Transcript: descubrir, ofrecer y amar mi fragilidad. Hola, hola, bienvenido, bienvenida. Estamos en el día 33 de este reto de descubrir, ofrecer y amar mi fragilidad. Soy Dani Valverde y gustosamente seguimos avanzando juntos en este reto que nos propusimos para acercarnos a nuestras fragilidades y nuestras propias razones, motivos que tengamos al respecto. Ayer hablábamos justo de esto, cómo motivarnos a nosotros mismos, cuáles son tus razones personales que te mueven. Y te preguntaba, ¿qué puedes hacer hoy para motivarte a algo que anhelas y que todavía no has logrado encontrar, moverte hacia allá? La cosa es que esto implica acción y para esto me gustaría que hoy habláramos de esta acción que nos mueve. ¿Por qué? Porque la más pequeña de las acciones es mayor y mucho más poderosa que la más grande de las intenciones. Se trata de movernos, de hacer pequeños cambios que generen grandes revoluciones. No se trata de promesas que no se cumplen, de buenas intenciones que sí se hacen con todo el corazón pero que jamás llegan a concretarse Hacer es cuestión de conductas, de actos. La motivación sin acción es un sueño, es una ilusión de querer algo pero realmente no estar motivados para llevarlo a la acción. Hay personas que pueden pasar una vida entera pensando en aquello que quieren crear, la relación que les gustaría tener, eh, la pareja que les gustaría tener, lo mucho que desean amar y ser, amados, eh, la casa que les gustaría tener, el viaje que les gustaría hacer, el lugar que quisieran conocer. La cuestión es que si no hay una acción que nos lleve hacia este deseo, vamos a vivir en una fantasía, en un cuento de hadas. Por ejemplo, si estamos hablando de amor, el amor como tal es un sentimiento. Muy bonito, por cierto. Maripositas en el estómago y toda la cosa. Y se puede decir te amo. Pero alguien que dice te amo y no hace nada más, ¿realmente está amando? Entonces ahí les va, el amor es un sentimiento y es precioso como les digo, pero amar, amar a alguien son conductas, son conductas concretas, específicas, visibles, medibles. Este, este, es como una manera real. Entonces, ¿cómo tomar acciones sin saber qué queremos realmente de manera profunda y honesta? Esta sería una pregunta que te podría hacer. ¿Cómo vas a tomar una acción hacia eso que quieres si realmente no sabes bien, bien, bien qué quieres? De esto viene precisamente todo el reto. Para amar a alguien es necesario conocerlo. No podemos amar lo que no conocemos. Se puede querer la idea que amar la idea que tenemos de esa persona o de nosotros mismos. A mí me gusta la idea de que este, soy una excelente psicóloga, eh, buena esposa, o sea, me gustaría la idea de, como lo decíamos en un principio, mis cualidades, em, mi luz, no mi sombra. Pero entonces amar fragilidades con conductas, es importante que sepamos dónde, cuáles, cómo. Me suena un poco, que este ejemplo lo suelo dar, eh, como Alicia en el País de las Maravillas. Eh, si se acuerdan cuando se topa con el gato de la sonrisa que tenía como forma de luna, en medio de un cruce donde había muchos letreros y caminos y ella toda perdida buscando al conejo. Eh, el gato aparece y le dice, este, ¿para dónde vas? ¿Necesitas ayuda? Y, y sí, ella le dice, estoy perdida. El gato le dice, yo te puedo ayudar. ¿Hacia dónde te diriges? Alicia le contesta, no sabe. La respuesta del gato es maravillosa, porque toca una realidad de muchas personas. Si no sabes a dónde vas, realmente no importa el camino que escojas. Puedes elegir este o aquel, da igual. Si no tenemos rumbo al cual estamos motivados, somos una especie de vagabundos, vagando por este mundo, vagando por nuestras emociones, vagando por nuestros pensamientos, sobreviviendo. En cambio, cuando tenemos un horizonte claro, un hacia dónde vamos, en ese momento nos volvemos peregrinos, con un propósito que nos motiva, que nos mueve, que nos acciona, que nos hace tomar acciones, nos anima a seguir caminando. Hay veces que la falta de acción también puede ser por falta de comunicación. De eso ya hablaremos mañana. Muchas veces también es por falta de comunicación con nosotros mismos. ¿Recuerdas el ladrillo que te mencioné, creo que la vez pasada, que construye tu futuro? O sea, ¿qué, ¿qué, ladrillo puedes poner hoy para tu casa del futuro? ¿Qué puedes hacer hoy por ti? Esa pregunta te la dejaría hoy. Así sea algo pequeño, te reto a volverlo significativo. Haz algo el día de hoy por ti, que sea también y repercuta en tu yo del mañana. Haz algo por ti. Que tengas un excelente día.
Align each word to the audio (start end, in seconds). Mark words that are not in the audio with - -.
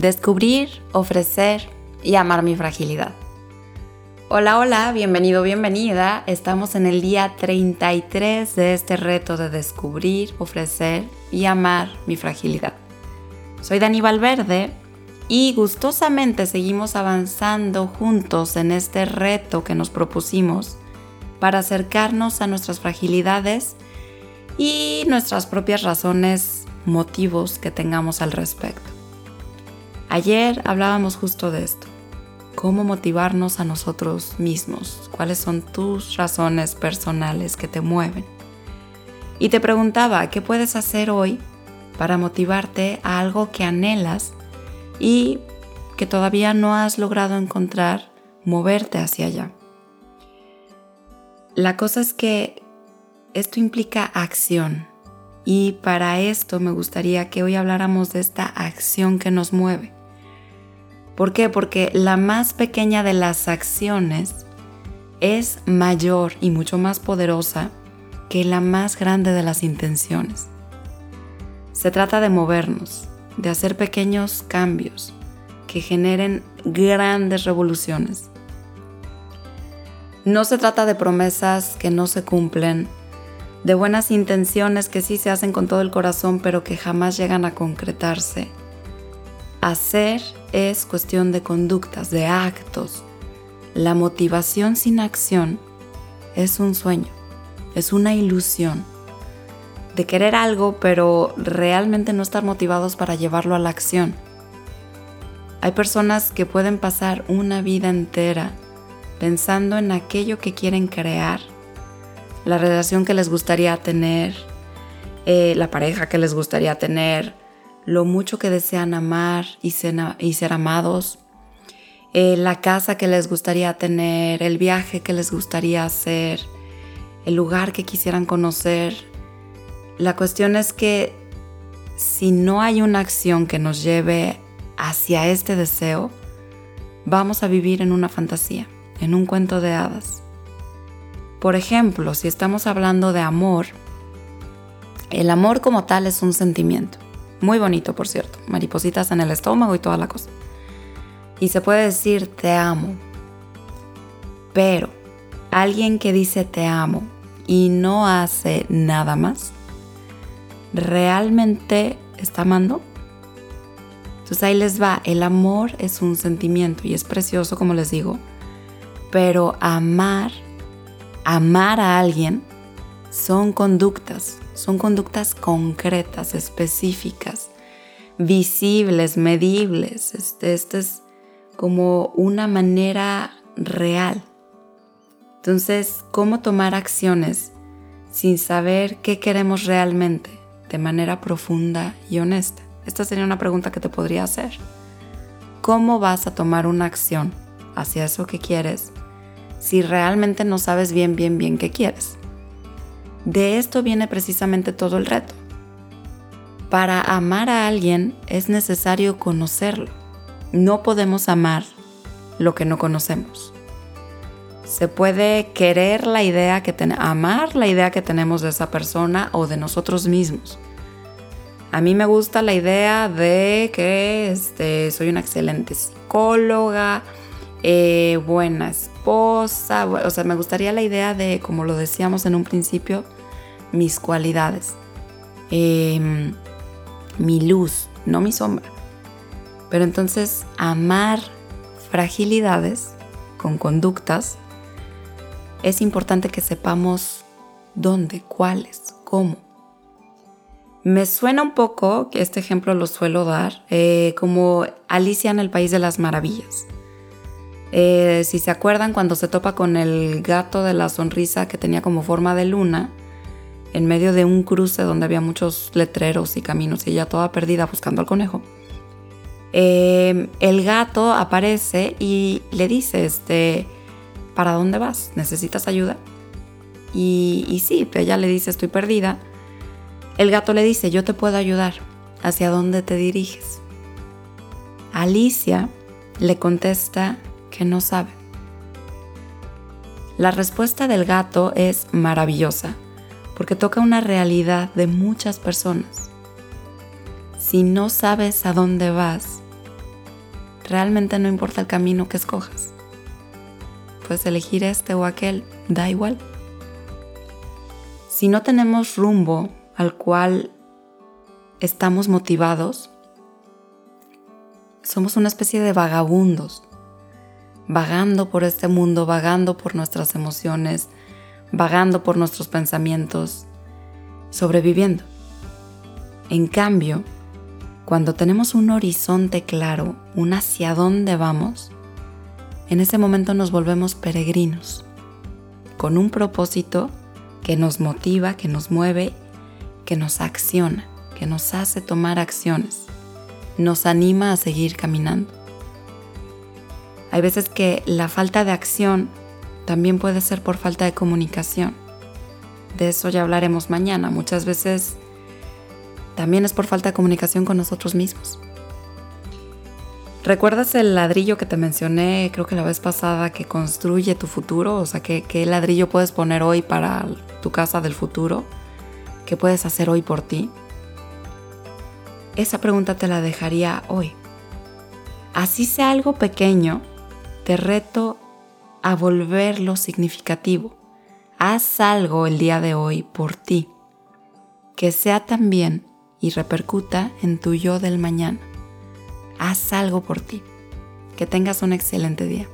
descubrir, 0.00 0.82
ofrecer 0.92 1.68
y 2.02 2.14
amar 2.14 2.42
mi 2.42 2.56
fragilidad. 2.56 3.12
Hola, 4.30 4.58
hola, 4.58 4.92
bienvenido, 4.92 5.42
bienvenida. 5.42 6.24
Estamos 6.26 6.74
en 6.74 6.86
el 6.86 7.02
día 7.02 7.34
33 7.36 8.56
de 8.56 8.74
este 8.74 8.96
reto 8.96 9.36
de 9.36 9.50
descubrir, 9.50 10.34
ofrecer 10.38 11.04
y 11.30 11.44
amar 11.44 11.90
mi 12.06 12.16
fragilidad. 12.16 12.72
Soy 13.60 13.78
Dani 13.78 14.00
Valverde 14.00 14.70
y 15.28 15.52
gustosamente 15.54 16.46
seguimos 16.46 16.96
avanzando 16.96 17.86
juntos 17.86 18.56
en 18.56 18.72
este 18.72 19.04
reto 19.04 19.64
que 19.64 19.74
nos 19.74 19.90
propusimos 19.90 20.78
para 21.40 21.58
acercarnos 21.58 22.40
a 22.40 22.46
nuestras 22.46 22.80
fragilidades 22.80 23.76
y 24.56 25.04
nuestras 25.08 25.46
propias 25.46 25.82
razones, 25.82 26.66
motivos 26.86 27.58
que 27.58 27.70
tengamos 27.70 28.22
al 28.22 28.32
respecto. 28.32 28.99
Ayer 30.12 30.60
hablábamos 30.64 31.14
justo 31.14 31.52
de 31.52 31.62
esto, 31.62 31.86
cómo 32.56 32.82
motivarnos 32.82 33.60
a 33.60 33.64
nosotros 33.64 34.40
mismos, 34.40 35.08
cuáles 35.12 35.38
son 35.38 35.62
tus 35.62 36.16
razones 36.16 36.74
personales 36.74 37.56
que 37.56 37.68
te 37.68 37.80
mueven. 37.80 38.24
Y 39.38 39.50
te 39.50 39.60
preguntaba, 39.60 40.28
¿qué 40.28 40.42
puedes 40.42 40.74
hacer 40.74 41.10
hoy 41.10 41.38
para 41.96 42.18
motivarte 42.18 42.98
a 43.04 43.20
algo 43.20 43.52
que 43.52 43.62
anhelas 43.62 44.32
y 44.98 45.38
que 45.96 46.06
todavía 46.06 46.54
no 46.54 46.74
has 46.74 46.98
logrado 46.98 47.36
encontrar, 47.36 48.10
moverte 48.44 48.98
hacia 48.98 49.26
allá? 49.26 49.52
La 51.54 51.76
cosa 51.76 52.00
es 52.00 52.14
que 52.14 52.64
esto 53.32 53.60
implica 53.60 54.06
acción 54.06 54.88
y 55.44 55.78
para 55.84 56.18
esto 56.18 56.58
me 56.58 56.72
gustaría 56.72 57.30
que 57.30 57.44
hoy 57.44 57.54
habláramos 57.54 58.12
de 58.12 58.18
esta 58.18 58.44
acción 58.44 59.20
que 59.20 59.30
nos 59.30 59.52
mueve. 59.52 59.99
¿Por 61.20 61.34
qué? 61.34 61.50
Porque 61.50 61.90
la 61.92 62.16
más 62.16 62.54
pequeña 62.54 63.02
de 63.02 63.12
las 63.12 63.46
acciones 63.46 64.46
es 65.20 65.58
mayor 65.66 66.32
y 66.40 66.50
mucho 66.50 66.78
más 66.78 66.98
poderosa 66.98 67.68
que 68.30 68.42
la 68.42 68.62
más 68.62 68.98
grande 68.98 69.32
de 69.32 69.42
las 69.42 69.62
intenciones. 69.62 70.46
Se 71.72 71.90
trata 71.90 72.20
de 72.20 72.30
movernos, 72.30 73.06
de 73.36 73.50
hacer 73.50 73.76
pequeños 73.76 74.42
cambios 74.48 75.12
que 75.66 75.82
generen 75.82 76.42
grandes 76.64 77.44
revoluciones. 77.44 78.30
No 80.24 80.46
se 80.46 80.56
trata 80.56 80.86
de 80.86 80.94
promesas 80.94 81.76
que 81.78 81.90
no 81.90 82.06
se 82.06 82.24
cumplen, 82.24 82.88
de 83.62 83.74
buenas 83.74 84.10
intenciones 84.10 84.88
que 84.88 85.02
sí 85.02 85.18
se 85.18 85.28
hacen 85.28 85.52
con 85.52 85.68
todo 85.68 85.82
el 85.82 85.90
corazón 85.90 86.40
pero 86.40 86.64
que 86.64 86.78
jamás 86.78 87.18
llegan 87.18 87.44
a 87.44 87.54
concretarse 87.54 88.48
Hacer 89.60 90.22
es 90.52 90.86
cuestión 90.86 91.32
de 91.32 91.42
conductas, 91.42 92.10
de 92.10 92.26
actos. 92.26 93.02
La 93.74 93.94
motivación 93.94 94.74
sin 94.74 95.00
acción 95.00 95.58
es 96.34 96.60
un 96.60 96.74
sueño, 96.74 97.08
es 97.74 97.92
una 97.92 98.14
ilusión 98.14 98.84
de 99.94 100.06
querer 100.06 100.34
algo 100.34 100.78
pero 100.80 101.34
realmente 101.36 102.12
no 102.12 102.22
estar 102.22 102.42
motivados 102.42 102.96
para 102.96 103.16
llevarlo 103.16 103.54
a 103.54 103.58
la 103.58 103.68
acción. 103.68 104.14
Hay 105.60 105.72
personas 105.72 106.32
que 106.32 106.46
pueden 106.46 106.78
pasar 106.78 107.24
una 107.28 107.60
vida 107.60 107.90
entera 107.90 108.52
pensando 109.18 109.76
en 109.76 109.92
aquello 109.92 110.38
que 110.38 110.54
quieren 110.54 110.86
crear, 110.86 111.40
la 112.46 112.56
relación 112.56 113.04
que 113.04 113.12
les 113.12 113.28
gustaría 113.28 113.76
tener, 113.76 114.34
eh, 115.26 115.52
la 115.54 115.70
pareja 115.70 116.08
que 116.08 116.16
les 116.16 116.32
gustaría 116.32 116.76
tener, 116.76 117.34
lo 117.86 118.04
mucho 118.04 118.38
que 118.38 118.50
desean 118.50 118.94
amar 118.94 119.46
y 119.62 119.70
ser, 119.70 120.52
amados, 120.52 121.18
eh, 122.12 122.36
la 122.36 122.60
casa 122.60 122.96
que 122.96 123.08
les 123.08 123.28
gustaría 123.28 123.74
tener, 123.74 124.42
el 124.42 124.58
viaje 124.58 125.00
que 125.00 125.12
les 125.12 125.30
gustaría 125.30 125.84
hacer, 125.84 126.40
el 127.24 127.34
lugar 127.34 127.72
que 127.72 127.84
quisieran 127.84 128.26
conocer. 128.26 128.94
La 129.98 130.16
cuestión 130.16 130.56
es 130.56 130.72
que 130.72 131.12
si 131.96 132.32
no 132.32 132.62
hay 132.62 132.82
una 132.82 133.00
acción 133.00 133.46
que 133.46 133.58
nos 133.58 133.82
lleve 133.82 134.38
hacia 134.76 135.28
este 135.28 135.56
deseo, 135.56 136.10
vamos 137.04 137.42
a 137.42 137.48
vivir 137.48 137.82
en 137.82 137.92
una 137.92 138.08
fantasía, 138.08 138.66
en 139.00 139.14
un 139.14 139.26
cuento 139.26 139.60
de 139.60 139.72
hadas. 139.72 140.22
Por 141.40 141.56
ejemplo, 141.56 142.14
si 142.14 142.28
estamos 142.28 142.66
hablando 142.66 143.12
de 143.12 143.20
amor, 143.20 143.66
el 145.10 145.30
amor 145.30 145.60
como 145.60 145.84
tal 145.84 146.06
es 146.06 146.22
un 146.22 146.32
sentimiento. 146.32 146.99
Muy 147.40 147.58
bonito, 147.58 147.94
por 147.94 148.06
cierto. 148.06 148.38
Maripositas 148.46 149.10
en 149.10 149.20
el 149.20 149.30
estómago 149.30 149.74
y 149.74 149.78
toda 149.78 149.96
la 149.96 150.08
cosa. 150.08 150.28
Y 151.38 151.48
se 151.48 151.60
puede 151.60 151.84
decir 151.84 152.26
te 152.26 152.52
amo. 152.52 152.94
Pero 154.52 154.90
alguien 155.50 155.98
que 155.98 156.12
dice 156.12 156.44
te 156.44 156.66
amo 156.66 157.02
y 157.46 157.68
no 157.68 158.06
hace 158.06 158.66
nada 158.68 159.16
más, 159.16 159.52
¿realmente 160.72 161.98
está 162.18 162.42
amando? 162.42 162.80
Entonces 164.18 164.42
ahí 164.42 164.54
les 164.54 164.80
va, 164.80 165.00
el 165.04 165.22
amor 165.22 165.72
es 165.78 166.02
un 166.02 166.14
sentimiento 166.14 166.86
y 166.86 166.94
es 166.94 167.02
precioso 167.02 167.56
como 167.56 167.74
les 167.74 167.90
digo, 167.90 168.18
pero 169.10 169.56
amar, 169.60 170.30
amar 171.24 171.80
a 171.80 171.98
alguien 171.98 172.44
son 173.10 173.52
conductas, 173.52 174.38
son 174.54 174.78
conductas 174.78 175.34
concretas, 175.34 176.34
específicas, 176.34 177.48
visibles, 178.18 179.16
medibles. 179.16 180.14
Este, 180.14 180.54
este, 180.54 180.78
es 180.78 181.02
como 181.56 182.12
una 182.14 182.46
manera 182.46 183.32
real. 183.56 184.22
Entonces, 185.36 186.04
¿cómo 186.12 186.40
tomar 186.40 186.74
acciones 186.74 187.52
sin 188.12 188.38
saber 188.38 188.96
qué 188.96 189.18
queremos 189.18 189.64
realmente 189.64 190.30
de 190.68 190.78
manera 190.78 191.20
profunda 191.20 191.94
y 192.08 192.20
honesta? 192.20 192.62
Esta 192.86 193.04
sería 193.04 193.24
una 193.24 193.38
pregunta 193.38 193.72
que 193.72 193.80
te 193.80 193.88
podría 193.88 194.24
hacer. 194.24 194.52
¿Cómo 195.62 195.98
vas 195.98 196.26
a 196.26 196.34
tomar 196.34 196.66
una 196.66 196.86
acción 196.86 197.32
hacia 197.74 198.04
eso 198.04 198.26
que 198.26 198.38
quieres 198.38 198.92
si 199.58 199.82
realmente 199.82 200.44
no 200.44 200.58
sabes 200.58 200.92
bien, 200.92 201.16
bien, 201.16 201.36
bien 201.36 201.58
qué 201.58 201.70
quieres? 201.70 202.19
De 203.24 203.58
esto 203.58 203.82
viene 203.82 204.08
precisamente 204.08 204.72
todo 204.72 204.96
el 204.96 205.06
reto. 205.06 205.34
Para 206.70 207.00
amar 207.00 207.50
a 207.50 207.66
alguien 207.66 208.14
es 208.26 208.48
necesario 208.48 209.18
conocerlo. 209.18 209.90
No 210.52 210.82
podemos 210.82 211.28
amar 211.28 211.64
lo 212.38 212.54
que 212.54 212.64
no 212.64 212.78
conocemos. 212.78 213.52
Se 214.64 214.86
puede 214.86 215.50
querer 215.52 216.06
la 216.06 216.22
idea 216.22 216.62
que 216.62 216.74
amar 216.96 217.56
la 217.56 217.66
idea 217.66 217.90
que 217.90 218.02
tenemos 218.02 218.40
de 218.40 218.50
esa 218.50 218.70
persona 218.70 219.28
o 219.32 219.46
de 219.46 219.56
nosotros 219.56 220.06
mismos. 220.06 220.58
A 221.72 221.80
mí 221.80 221.94
me 221.94 222.04
gusta 222.04 222.42
la 222.42 222.54
idea 222.54 223.08
de 223.08 223.70
que 223.74 224.30
este, 224.30 224.90
soy 224.90 225.08
una 225.08 225.20
excelente 225.20 225.74
psicóloga, 225.74 227.02
eh, 227.62 228.18
buena 228.26 228.70
esposa, 228.70 229.86
o 229.86 230.10
sea, 230.10 230.24
me 230.24 230.34
gustaría 230.34 230.72
la 230.72 230.82
idea 230.82 231.14
de, 231.14 231.40
como 231.40 231.64
lo 231.64 231.76
decíamos 231.76 232.24
en 232.26 232.34
un 232.34 232.44
principio, 232.44 233.04
mis 233.72 234.00
cualidades, 234.00 234.74
em, 235.50 236.34
mi 237.18 237.40
luz, 237.40 237.88
no 238.06 238.20
mi 238.20 238.32
sombra. 238.32 238.66
Pero 239.68 239.84
entonces 239.84 240.44
amar 240.56 241.20
fragilidades 241.90 242.94
con 243.36 243.58
conductas, 243.58 244.36
es 245.62 245.80
importante 245.80 246.28
que 246.28 246.40
sepamos 246.40 247.24
dónde, 247.74 248.22
cuáles, 248.22 248.94
cómo. 249.04 249.36
Me 250.82 251.04
suena 251.04 251.42
un 251.42 251.54
poco, 251.54 252.08
que 252.08 252.22
este 252.22 252.40
ejemplo 252.40 252.72
lo 252.74 252.86
suelo 252.86 253.24
dar, 253.24 253.64
eh, 253.68 254.14
como 254.18 254.64
Alicia 254.88 255.30
en 255.30 255.38
el 255.38 255.50
País 255.50 255.70
de 255.70 255.78
las 255.78 255.98
Maravillas. 255.98 256.66
Eh, 257.72 258.22
si 258.24 258.38
se 258.38 258.50
acuerdan 258.50 258.92
cuando 258.92 259.14
se 259.14 259.28
topa 259.28 259.54
con 259.54 259.76
el 259.76 260.22
gato 260.22 260.64
de 260.64 260.74
la 260.74 260.88
sonrisa 260.88 261.46
que 261.46 261.58
tenía 261.58 261.82
como 261.82 262.02
forma 262.02 262.34
de 262.34 262.44
luna, 262.44 262.90
en 263.72 263.86
medio 263.86 264.12
de 264.12 264.24
un 264.24 264.42
cruce 264.42 264.82
donde 264.82 265.04
había 265.04 265.20
muchos 265.20 265.70
letreros 265.74 266.36
y 266.36 266.42
caminos 266.42 266.86
y 266.86 266.90
ella 266.90 267.06
toda 267.06 267.30
perdida 267.30 267.66
buscando 267.66 268.00
al 268.00 268.06
conejo. 268.06 268.42
Eh, 269.52 270.28
el 270.40 270.64
gato 270.64 271.12
aparece 271.12 271.96
y 271.98 272.42
le 272.50 272.68
dice, 272.68 273.04
este, 273.04 273.66
¿para 274.34 274.52
dónde 274.52 274.78
vas? 274.78 275.12
¿Necesitas 275.14 275.68
ayuda? 275.68 275.96
Y, 276.92 277.44
y 277.48 277.60
sí, 277.60 277.88
ella 277.94 278.16
le 278.16 278.26
dice, 278.26 278.50
estoy 278.50 278.68
perdida. 278.68 279.18
El 280.18 280.30
gato 280.30 280.52
le 280.52 280.64
dice, 280.64 280.90
yo 280.90 281.04
te 281.04 281.14
puedo 281.14 281.36
ayudar. 281.36 281.74
¿Hacia 282.22 282.50
dónde 282.50 282.82
te 282.82 282.96
diriges? 282.96 283.60
Alicia 284.92 285.68
le 286.18 286.36
contesta, 286.36 287.16
no 287.64 287.80
sabe. 287.80 288.10
La 290.18 290.30
respuesta 290.30 290.86
del 290.86 291.04
gato 291.04 291.52
es 291.56 291.86
maravillosa, 291.92 292.74
porque 293.36 293.56
toca 293.56 293.80
una 293.80 294.00
realidad 294.00 294.70
de 294.74 294.86
muchas 294.86 295.38
personas. 295.38 296.10
Si 297.38 297.62
no 297.62 297.88
sabes 297.88 298.44
a 298.44 298.52
dónde 298.52 298.90
vas, 298.90 299.40
realmente 300.68 301.18
no 301.18 301.28
importa 301.28 301.62
el 301.62 301.66
camino 301.66 302.08
que 302.08 302.18
escojas. 302.18 302.72
Puedes 304.06 304.26
elegir 304.26 304.62
este 304.62 304.92
o 304.92 305.04
aquel, 305.04 305.44
da 305.68 305.88
igual. 305.88 306.18
Si 308.08 308.28
no 308.28 308.42
tenemos 308.42 308.96
rumbo 308.96 309.48
al 309.74 309.94
cual 309.94 310.50
estamos 311.60 312.08
motivados, 312.08 312.90
somos 314.82 315.16
una 315.16 315.28
especie 315.28 315.60
de 315.60 315.72
vagabundos, 315.72 316.62
vagando 317.72 318.30
por 318.30 318.42
este 318.42 318.66
mundo, 318.66 319.06
vagando 319.06 319.56
por 319.56 319.76
nuestras 319.76 320.16
emociones, 320.16 320.88
vagando 321.52 322.02
por 322.02 322.16
nuestros 322.16 322.48
pensamientos, 322.48 323.46
sobreviviendo. 324.30 325.04
En 326.30 326.48
cambio, 326.48 327.04
cuando 327.84 328.14
tenemos 328.16 328.56
un 328.56 328.70
horizonte 328.70 329.44
claro, 329.44 329.94
un 330.16 330.32
hacia 330.32 330.74
dónde 330.74 331.14
vamos, 331.14 331.70
en 332.68 332.80
ese 332.80 332.98
momento 332.98 333.34
nos 333.34 333.52
volvemos 333.52 333.94
peregrinos, 333.94 334.84
con 335.76 335.96
un 335.96 336.10
propósito 336.10 336.90
que 337.44 337.56
nos 337.56 337.78
motiva, 337.78 338.34
que 338.34 338.48
nos 338.48 338.72
mueve, 338.72 339.12
que 339.84 339.96
nos 339.96 340.20
acciona, 340.20 340.88
que 341.16 341.26
nos 341.26 341.54
hace 341.54 341.80
tomar 341.80 342.18
acciones, 342.18 342.86
nos 343.58 343.86
anima 343.86 344.32
a 344.32 344.36
seguir 344.36 344.74
caminando. 344.74 345.39
Hay 347.10 347.20
veces 347.20 347.48
que 347.48 347.82
la 347.86 348.08
falta 348.08 348.44
de 348.44 348.52
acción 348.52 349.08
también 349.64 349.98
puede 349.98 350.20
ser 350.20 350.42
por 350.42 350.56
falta 350.56 350.84
de 350.84 350.94
comunicación. 350.94 351.74
De 352.78 352.88
eso 352.88 353.08
ya 353.08 353.22
hablaremos 353.22 353.70
mañana. 353.70 354.10
Muchas 354.10 354.44
veces 354.44 354.96
también 356.16 356.44
es 356.44 356.52
por 356.52 356.66
falta 356.66 356.90
de 356.90 356.92
comunicación 356.92 357.44
con 357.44 357.56
nosotros 357.56 357.94
mismos. 357.94 358.38
¿Recuerdas 360.22 360.74
el 360.74 360.94
ladrillo 360.94 361.38
que 361.38 361.46
te 361.46 361.56
mencioné, 361.56 362.30
creo 362.32 362.46
que 362.46 362.54
la 362.54 362.62
vez 362.62 362.78
pasada, 362.78 363.30
que 363.30 363.46
construye 363.46 364.14
tu 364.14 364.26
futuro? 364.26 364.76
O 364.76 364.86
sea, 364.86 365.00
¿qué, 365.00 365.22
¿qué, 365.22 365.46
ladrillo 365.46 365.88
puedes 365.88 366.12
poner 366.12 366.42
hoy 366.42 366.60
para 366.60 367.06
tu 367.40 367.50
casa 367.50 367.80
del 367.80 367.94
futuro? 367.94 368.44
¿Qué 369.24 369.38
puedes 369.38 369.64
hacer 369.64 369.88
hoy 369.88 370.02
por 370.02 370.20
ti? 370.20 370.50
Esa 372.36 372.58
pregunta 372.58 372.96
te 372.96 373.08
la 373.08 373.22
dejaría 373.22 373.82
hoy. 373.88 374.12
Así 375.32 375.64
sea 375.64 375.90
algo 375.90 376.14
pequeño, 376.14 376.82
te 377.44 377.56
reto 377.56 378.18
a 378.82 378.94
volverlo 378.94 379.76
significativo. 379.76 380.76
Haz 381.38 381.80
algo 381.80 382.26
el 382.26 382.38
día 382.38 382.60
de 382.60 382.74
hoy 382.74 383.02
por 383.02 383.34
ti, 383.34 383.68
que 384.76 384.92
sea 384.92 385.26
también 385.26 385.86
y 386.20 386.30
repercuta 386.30 387.10
en 387.22 387.38
tu 387.38 387.54
yo 387.54 387.80
del 387.80 387.98
mañana. 387.98 388.38
Haz 389.38 389.72
algo 389.72 390.02
por 390.02 390.20
ti. 390.20 390.42
Que 391.16 391.26
tengas 391.26 391.62
un 391.62 391.72
excelente 391.72 392.26
día. 392.26 392.46